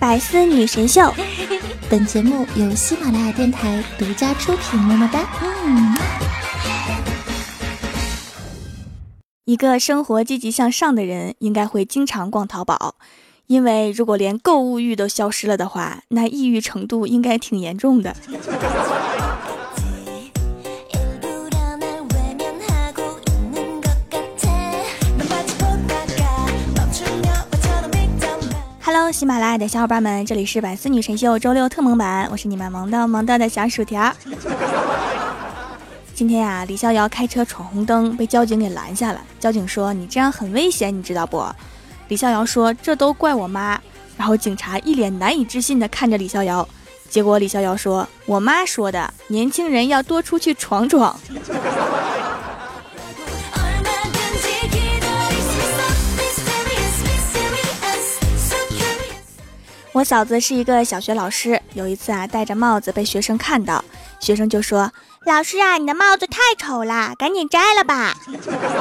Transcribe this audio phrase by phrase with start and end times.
[0.00, 1.12] 百思女神秀，
[1.90, 4.80] 本节目由喜马拉雅电台独家出品。
[4.80, 5.28] 么么哒。
[5.42, 5.94] 嗯，
[9.44, 12.94] 一个生活积极向上的人，应该会经常逛淘宝，
[13.46, 18.16] 因为如果连购物欲都消失了的话，那抑郁程度应该挺严重的。
[29.08, 34.12] 喜马拉雅的小伙伴们，这里是百思女神秀周六特萌版，我是你们萌到萌到的小薯条。
[36.14, 39.20] 今天啊，李逍遥开车闯红灯，被交警给拦下了。
[39.40, 41.44] 交警说：“你这样很危险，你知道不？”
[42.08, 43.80] 李逍遥说：“这都怪我妈。”
[44.16, 46.66] 然后警察一脸难以置信的看着李逍遥，
[47.08, 51.18] 结果李逍遥说：“我妈说的，年轻人要多出去闯闯。”
[59.92, 63.84] 我嫂子是一个小学老师，有一次啊，戴着帽子被学生看到，
[64.20, 64.92] 学生就说
[65.26, 68.14] ：“老师啊，你的帽子太丑了，赶紧摘了吧。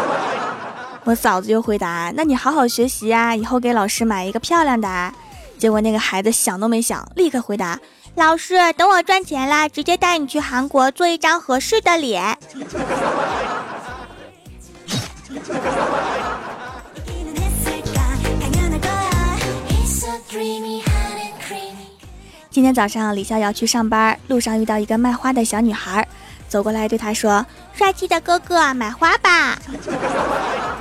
[1.06, 5.14] ”我嫂子就回答：“那你好好学习啊，以后给老师买一个漂亮的。”啊
[5.58, 7.78] 结果那个孩子想都没想，立刻回答
[8.16, 12.38] ：“老师，等我赚钱啦，直接带你去韩国做一张合适的脸。”
[22.60, 26.06] 今天早上，李逍遥去上班，路上遇到一个卖花的小女孩，
[26.50, 29.58] 走过来对他说：“帅气的哥哥，买花吧。”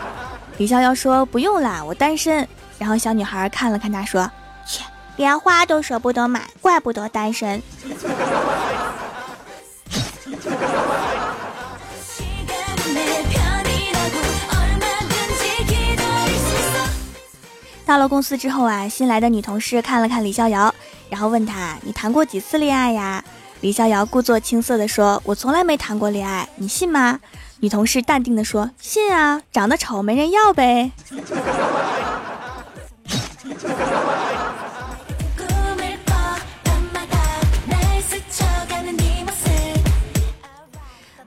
[0.59, 2.49] 李逍遥说：“不用啦，我单身。”
[2.81, 4.29] 然后小女孩看了看他，说
[4.67, 4.83] ：“切，
[5.15, 7.63] 连花都舍不得买，怪不得单身。”
[17.87, 20.75] 到了公司之后啊，新来的女同事看了看李逍遥，
[21.11, 23.25] 然后问他：“你谈过几次恋爱呀？”
[23.61, 27.19] 李逍遥故作青涩地说：“我从来没谈过恋爱，你信吗？”
[27.61, 30.93] 女同事淡定地说：“信啊，长得丑没人要呗。”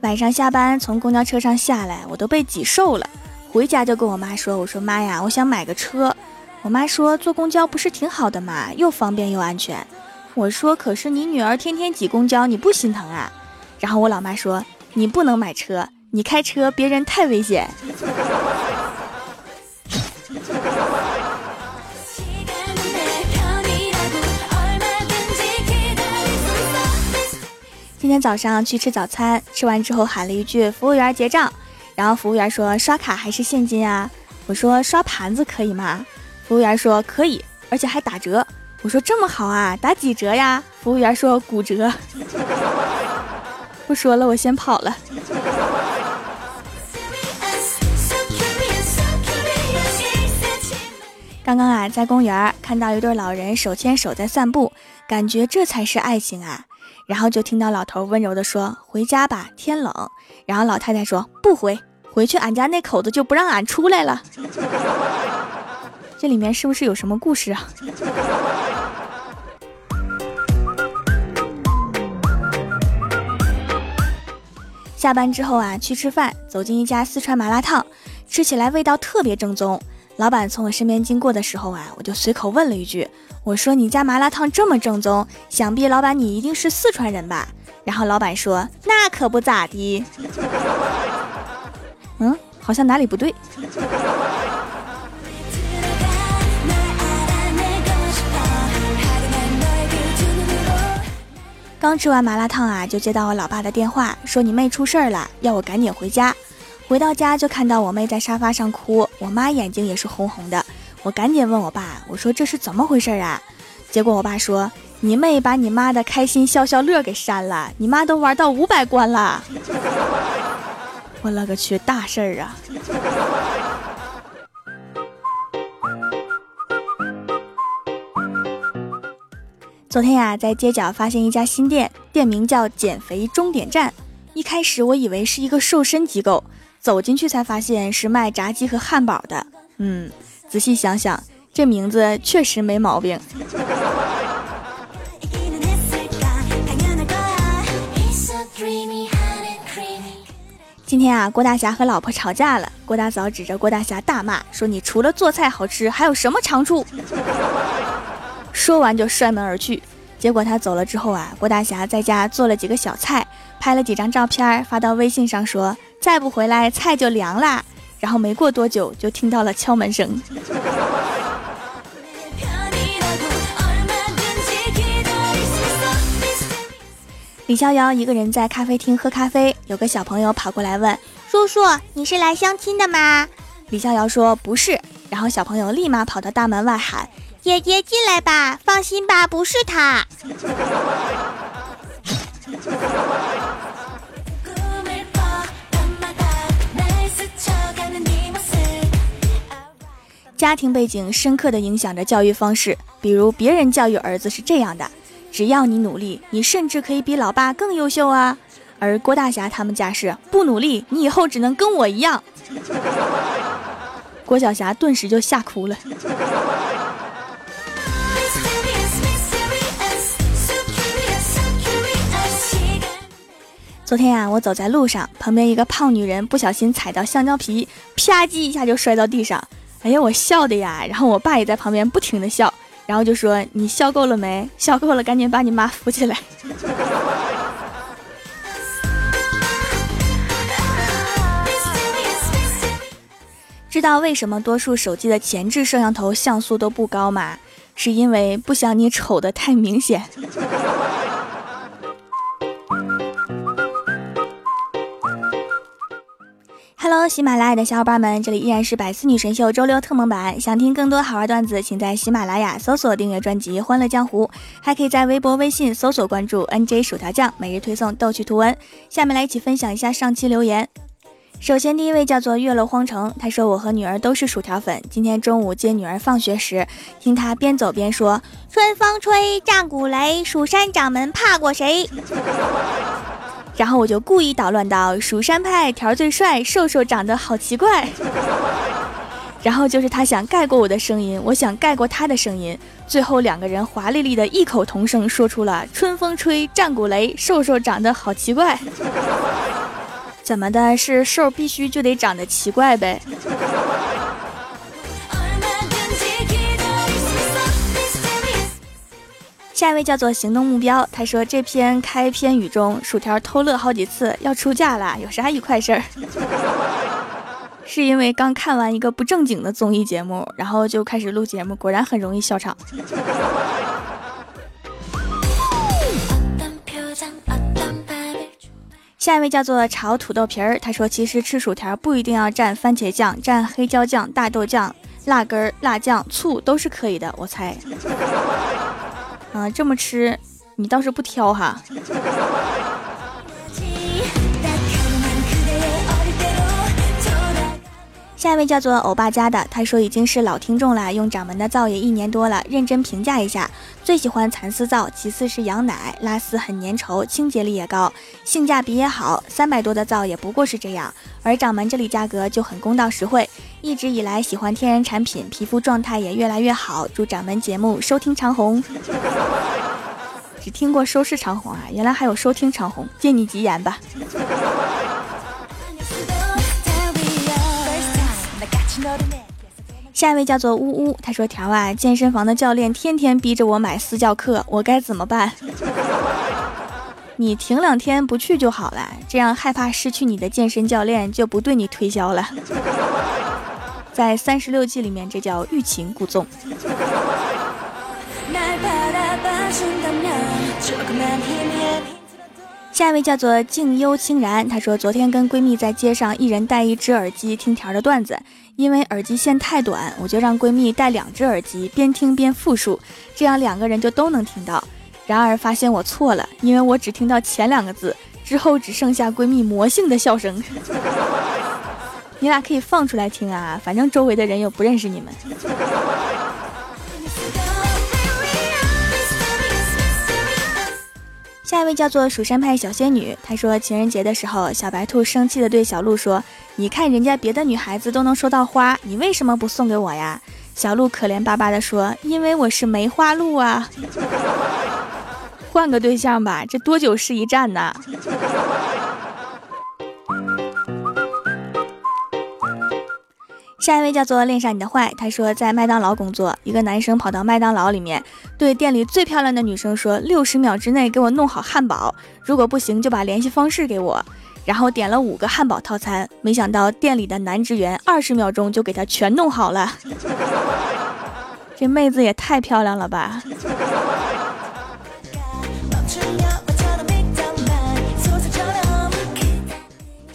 [0.02, 3.10] 晚上下班从公交车上下来，我都被挤瘦了，
[3.52, 6.16] 回家就跟我妈说：“我说妈呀，我想买个车。”
[6.64, 9.86] 我妈说坐公交不是挺好的嘛，又方便又安全。
[10.36, 13.32] 我说可是你女儿天天挤公交，你不心疼啊？
[13.80, 14.64] 然后我老妈说
[14.94, 17.68] 你不能买车，你开车别人太危险。
[27.98, 31.52] 今天早上去吃早餐，吃完之后喊了一句服务员结账，
[31.96, 34.10] 然后服务员说刷卡还是现金啊？
[34.46, 36.06] 我说刷盘子可以吗？
[36.52, 38.46] 服务员说可以，而且还打折。
[38.82, 40.62] 我说这么好啊，打几折呀？
[40.82, 41.90] 服务员说骨折。
[43.88, 44.94] 不说了，我先跑了。
[51.42, 54.74] 刚刚啊，在公园看到一对老人手牵手在散步，
[55.08, 56.66] 感觉这才是爱情啊。
[57.08, 59.94] 然后就听到老头温柔的说：“回家吧，天冷。”
[60.46, 61.80] 然后老太太说：“不回，
[62.12, 64.22] 回去俺家那口子就不让俺出来了。”
[66.22, 67.68] 这里面是不是有什么故事啊？
[74.96, 77.84] 下班之后啊，去吃饭，走进一家四川麻辣烫，
[78.30, 79.82] 吃起来味道特别正宗。
[80.18, 83.10] 老板从我身边经过的时候啊，我就随口问了一句
[83.44, 87.48] ：“我说你家麻辣烫这么正宗，想必老板你一定是四川人吧？”
[87.84, 90.06] 然后老板说：“那可不咋的。”
[92.20, 93.34] 嗯，好像哪里不对。
[101.82, 106.32] 刚吃完麻辣烫啊，就接到我老爸的电话，说你妹出事儿了，要我赶紧回家。
[106.88, 110.64] 回到家就看到我妹在沙发上哭，我妈眼睛也是红红的。
[111.02, 113.42] 我赶紧问我爸，我说这是怎么回事啊？
[113.90, 119.44] 结果我爸说，你妹把你妈的开心消消乐给删了，你妈都玩到五百关了。
[121.24, 122.56] 我勒个去，大事儿啊！
[129.92, 133.94] 昨天呀，在街角发现一家新店，店名叫“减肥终点站”。
[134.34, 136.42] 一开始我以为是一个瘦身机构，
[136.80, 139.46] 走进去才发现是卖炸鸡和汉堡的。
[139.80, 140.10] 嗯，
[140.48, 141.22] 仔细想想，
[141.54, 143.20] 这名字确实没毛病。
[150.86, 156.86] 今天啊，郭大侠和老婆吵架了，郭大嫂指着郭大侠大骂，说：“你除了做菜好吃，还有什么长处？”
[158.62, 159.82] 说完就摔门而去。
[160.20, 163.26] 结果他走了之后啊，郭大侠在家做了几个小菜，
[163.60, 167.66] 拍了几张照片发到微信上，说再不回来菜就凉啦。
[168.00, 170.22] 然后没过多久就听到了敲门声。
[177.48, 180.96] 李逍遥一个人在咖啡厅喝咖啡，有个小朋友跑过来问
[181.28, 181.62] ：“叔叔，
[181.94, 183.28] 你是来相亲的吗？”
[183.72, 184.80] 李逍遥说：“不是。”
[185.10, 187.10] 然后小朋友立马跑到大门外喊
[187.44, 190.06] ：“爷爷进来吧，放心吧，不是他。”
[200.38, 204.90] 家庭背景深刻的影响着教育方式，比如别人教育儿子是这样的。
[205.32, 208.38] 只要你努力，你甚至可以比老爸更优秀啊！
[208.80, 212.24] 而郭大侠他们家是不努力，你以后只能跟我一样。
[214.26, 215.76] 郭晓霞顿时就吓哭了。
[223.92, 227.68] 昨天呀，我走在路上，旁边一个胖女人不小心踩到香蕉皮，
[227.98, 229.46] 啪叽一下就摔到地上。
[229.82, 230.86] 哎呀，我笑的呀！
[230.88, 232.54] 然后我爸也在旁边不停的笑。
[232.86, 234.50] 然后就说：“你笑够了没？
[234.58, 236.18] 笑够了，赶紧把你妈扶起来。
[243.70, 247.38] ”知道为什么多数手机的前置摄像头像素都不高吗？
[247.76, 250.06] 是因为不想你丑的太明显。
[256.94, 260.38] Hello，喜马拉雅的小伙伴们，这里依然是百思女神秀周六特蒙版。
[260.42, 264.26] 想听更多好玩段子，请在喜马拉雅搜索订阅专辑《欢乐江湖》，
[264.60, 268.58] 还可以在微博、微信搜索关注 NJ 薯条酱，每日推送逗趣图文。
[268.90, 270.68] 下面来一起分享一下上期留言。
[271.40, 276.68] 首先，第一位叫做月落荒城，他说：“我和女儿都是薯条粉，今天中午接女儿放学时，
[277.00, 281.90] 听她边走边说：‘春风吹，战鼓擂，蜀山掌门怕过谁？’”
[283.56, 287.88] 然后我就故意捣乱到：“蜀山派条最帅，瘦瘦长得好奇怪。
[289.44, 292.58] ”然后就是他想盖过我的声音，我想盖过他的声音，
[292.88, 298.58] 最后两个人华丽丽的异口同声说出了“春风吹，战鼓擂，瘦瘦长得好奇怪。”
[300.24, 300.78] 怎么的？
[300.78, 303.02] 是瘦必须就得长得奇怪呗？
[309.62, 315.84] 下一位叫做行动目标，他说这篇开篇语中，薯条偷乐好几次，要出嫁了，有啥愉快事儿？
[317.64, 322.58] 是因为刚看完一个不正经的综艺节目，然后就开始录节目，果然很容易笑场。
[328.98, 337.56] 下一位叫做炒土豆皮儿，他说其实吃薯条不一定要蘸番茄酱，蘸黑椒酱、大豆酱、辣根儿、辣酱、醋都是可以的，我猜。
[339.34, 340.20] 啊，这么吃，
[340.56, 341.62] 你倒是不挑哈。
[348.18, 353.50] 下一位叫做欧巴家的，他说已经是老听众了，用掌门的皂也一年多了，认真评价一下，
[353.92, 357.92] 最喜欢蚕丝皂，其次是羊奶，拉丝很粘稠，清洁力也高，
[358.24, 360.94] 性价比也好，三百多的皂也不过是这样，
[361.24, 363.30] 而掌门这里价格就很公道实惠，
[363.60, 368.64] 一直以来喜欢天然产品，皮肤状态也越来越好，祝掌门节目收听长虹。
[370.42, 373.78] 只听过收视长虹啊，原来还有收听长虹，借你吉言吧。
[379.94, 385.32] 下一位叫做呜呜，他说：“条啊，健身房的教练天天逼着我买私教课，我该怎么办？
[387.18, 392.28] 你停两天不去就好了，这样害怕失去你的健身教练就不对你推销了。
[393.94, 396.26] 在三十六计里面，这叫欲擒故纵。”
[402.82, 408.20] 下一位叫做静幽清然，她说昨天跟闺蜜在街上，一人戴一只耳机听条的段子，
[408.56, 412.80] 因为耳机线太短，我就让闺蜜戴两只耳机，边听边复述，
[413.16, 414.64] 这样两个人就都能听到。
[415.06, 417.96] 然而发现我错了，因为我只听到前两个字，
[418.26, 420.44] 之后只剩下闺蜜魔性的笑声。
[422.18, 425.14] 你俩可以放出来听啊，反正周围的人又不认识你们。
[431.52, 436.24] 下一位叫做蜀山派小仙女，她说情人节的时候，小白兔生气的对小鹿说
[436.56, 440.22] ：“你看人家别的女孩子都能收到花，你为什么不送给我呀？”
[440.56, 443.70] 小鹿可怜巴巴的说：“因为我是梅花鹿啊。
[445.52, 447.74] ”换个对象吧，这多久是一站呢？
[453.62, 458.04] 下一位叫做恋上你的坏，他说在麦当劳工作，一个男生跑到麦当劳里面，
[458.36, 461.94] 对店里最漂亮的女生说：“六十秒之内给我弄好汉堡，
[462.26, 464.04] 如果不行就把联系方式给我。”
[464.44, 469.72] 然后点了五个汉堡套餐，没想到店里的男职员二十秒钟就给他全弄好了。
[471.56, 473.22] 这妹子也太漂亮了吧！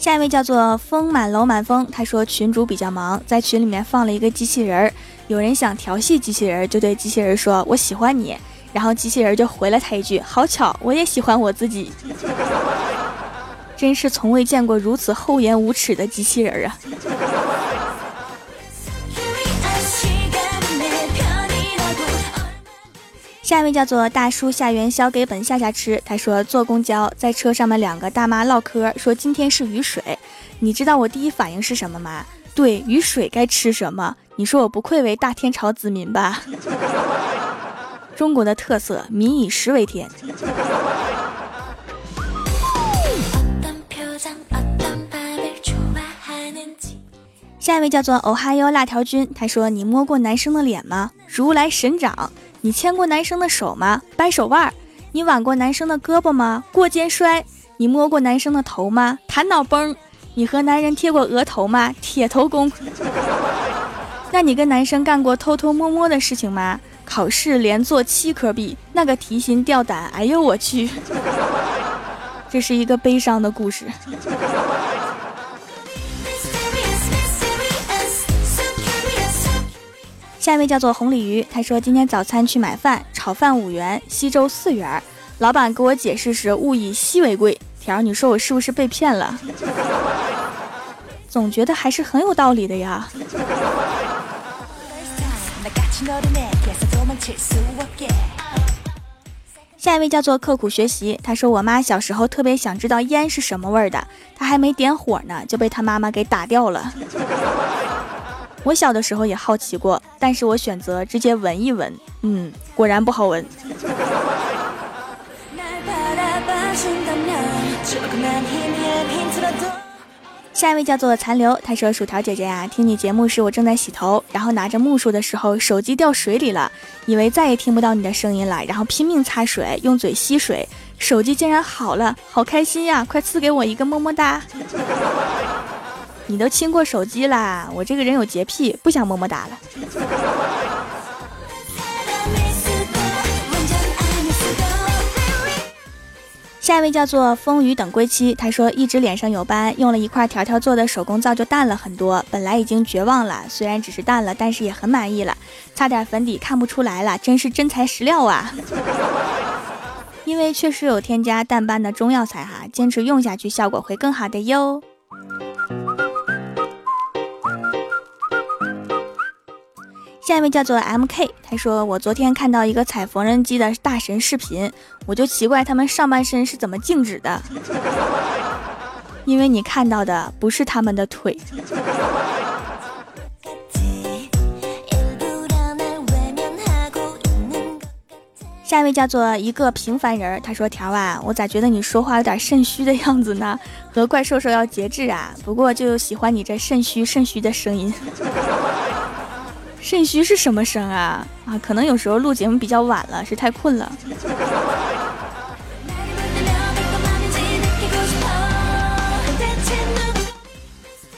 [0.06, 4.92] 下一位叫做风满楼满风，他说群主比较忙，在群里面放了一个机器人儿，
[5.26, 8.36] 有人想调戏机器人，就对机器人说：“我喜欢你。”
[8.72, 11.90] 然后机器人就回了他一句：“好巧，我也喜欢我自己。”
[13.76, 16.78] 真是从未见过如此厚颜无耻的机器人啊！
[23.46, 26.02] 下一位叫做大叔下元宵给本夏夏吃。
[26.04, 30.02] 他说坐公交，在车上面两个大妈唠嗑，说今天是雨水。
[30.58, 32.26] 你知道我第一反应是什么吗？
[32.56, 34.16] 对，雨水该吃什么？
[34.34, 36.42] 你说我不愧为大天朝子民吧？
[38.16, 40.10] 中国的特色，民以食为天。
[47.60, 49.28] 下一位叫做哦哈哟辣条君。
[49.34, 51.12] 他说你摸过男生的脸吗？
[51.28, 52.32] 如来神掌。
[52.66, 54.02] 你牵过男生的手吗？
[54.16, 54.74] 掰手腕。
[55.12, 56.64] 你挽过男生的胳膊吗？
[56.72, 57.44] 过肩摔。
[57.76, 59.16] 你摸过男生的头吗？
[59.28, 59.94] 弹脑崩。
[60.34, 61.94] 你和男人贴过额头吗？
[62.00, 62.72] 铁头功。
[64.32, 66.80] 那你跟男生干过偷偷摸摸的事情吗？
[67.04, 70.08] 考试连做七科 B，那个提心吊胆。
[70.08, 70.90] 哎呦我去，
[72.50, 73.84] 这是一个悲伤的故事。
[80.46, 85.02] 下一位叫做红鲤鱼，他说今天早餐去买饭，炒饭五元，稀粥四元。
[85.38, 87.60] 老板给我解释时误以稀为贵。
[87.80, 89.36] 条，你说我是不是被骗了？
[91.28, 93.08] 总觉得还是很有道理的呀。
[99.76, 106.94] 下一位叫做刻苦学习，他说我妈小时候特别想知道烟是什么味儿的，她还没点火呢，就被他妈妈给打掉了。
[108.66, 111.92] 我小的时候也好奇过，但是我选择直接闻一闻，
[112.22, 113.46] 嗯，果然不好闻。
[120.52, 126.72] 下一位叫做残留，他说：“薯条姐姐呀，听你节目时我正在洗头，然后拿着木梳的时候，手机掉水里了，
[127.04, 130.68] 以为再也听不到你的声音了，然后拼命擦水，用嘴吸水，
[130.98, 133.06] 手机竟然好了，好开心呀！
[133.08, 134.42] 快赐给我一个么么哒。”
[136.28, 139.58] 你都亲过手机啦，我这个人有洁癖，不想么么哒了。
[146.60, 155.36] 下一位叫做风雨等归期，他说一直脸上有斑，用了一块条条做的手工皂就淡了很多，本来已经绝望了，虽然只是淡了，但是也很满意了。
[155.76, 158.52] 擦点粉底看不出来了，真是真材实料啊！
[160.26, 164.82] 因为确实有添加淡斑的中药材哈，坚持用下去效果会更好的哟。
[170.26, 174.68] 下一位叫做 M K，他说我昨天看到一个踩缝纫机的大神视频，
[175.06, 177.40] 我就奇怪他们上半身是怎么静止的，
[179.24, 181.38] 因为你看到的不是他们的腿。
[188.64, 193.56] 下一位叫做一个平凡人，他说条啊，我咋觉得你说话有点肾虚的样子呢？
[193.94, 197.94] 和怪兽兽要节制啊，不过就喜欢你这肾虚肾虚的声音。
[199.86, 201.24] 肾虚是什么声啊？
[201.46, 203.92] 啊，可能有时候录节目比较晚了，是太困了。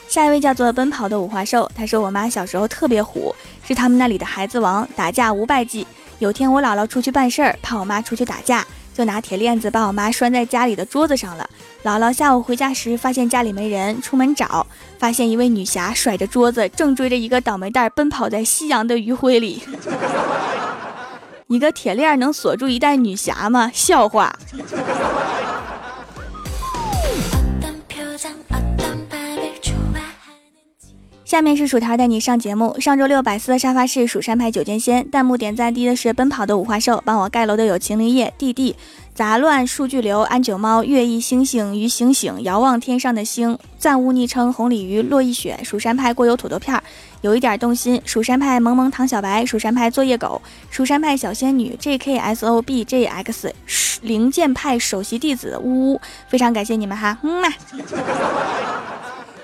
[0.07, 3.35] 下一位叫做奔跑的五花兽，他说我妈小时候特别虎，
[3.67, 5.87] 是他们那里的孩子王，打架无败绩。
[6.19, 8.67] 有天我姥姥出去办事儿，怕我妈出去打架。
[8.93, 11.49] 就拿铁链子把我妈拴在家里的桌子上了。
[11.85, 14.67] 姥姥下午回家时发现家里没人，出门找，
[14.99, 19.63] 发现一位女侠甩着桌子，正追着一个倒霉蛋奔跑在夕阳的余晖里。
[21.47, 23.71] 一个铁链能锁住一代女侠吗？
[23.73, 24.37] 笑话。
[31.29, 32.75] 下面是薯条带你上节目。
[32.81, 38.75] 上周六百思的沙发是蜀山派九剑仙，弹幕点赞低的是奔跑的五花兽，帮我盖楼的有秦灵叶弟弟、
[39.13, 46.83] 杂乱数据流、安九猫、月异星星、鱼醒醒、遥望天上的星、暂无昵称、红鲤鱼、落一雪、蜀山派过油土豆片儿、
[47.21, 53.55] 有一点动心、蜀山派萌萌糖小白、蜀山派作业狗、蜀山派小仙女、J K S O B J X、
[54.01, 57.49] 零件派首席弟子呜呜，非常感谢你们哈，嗯嘛。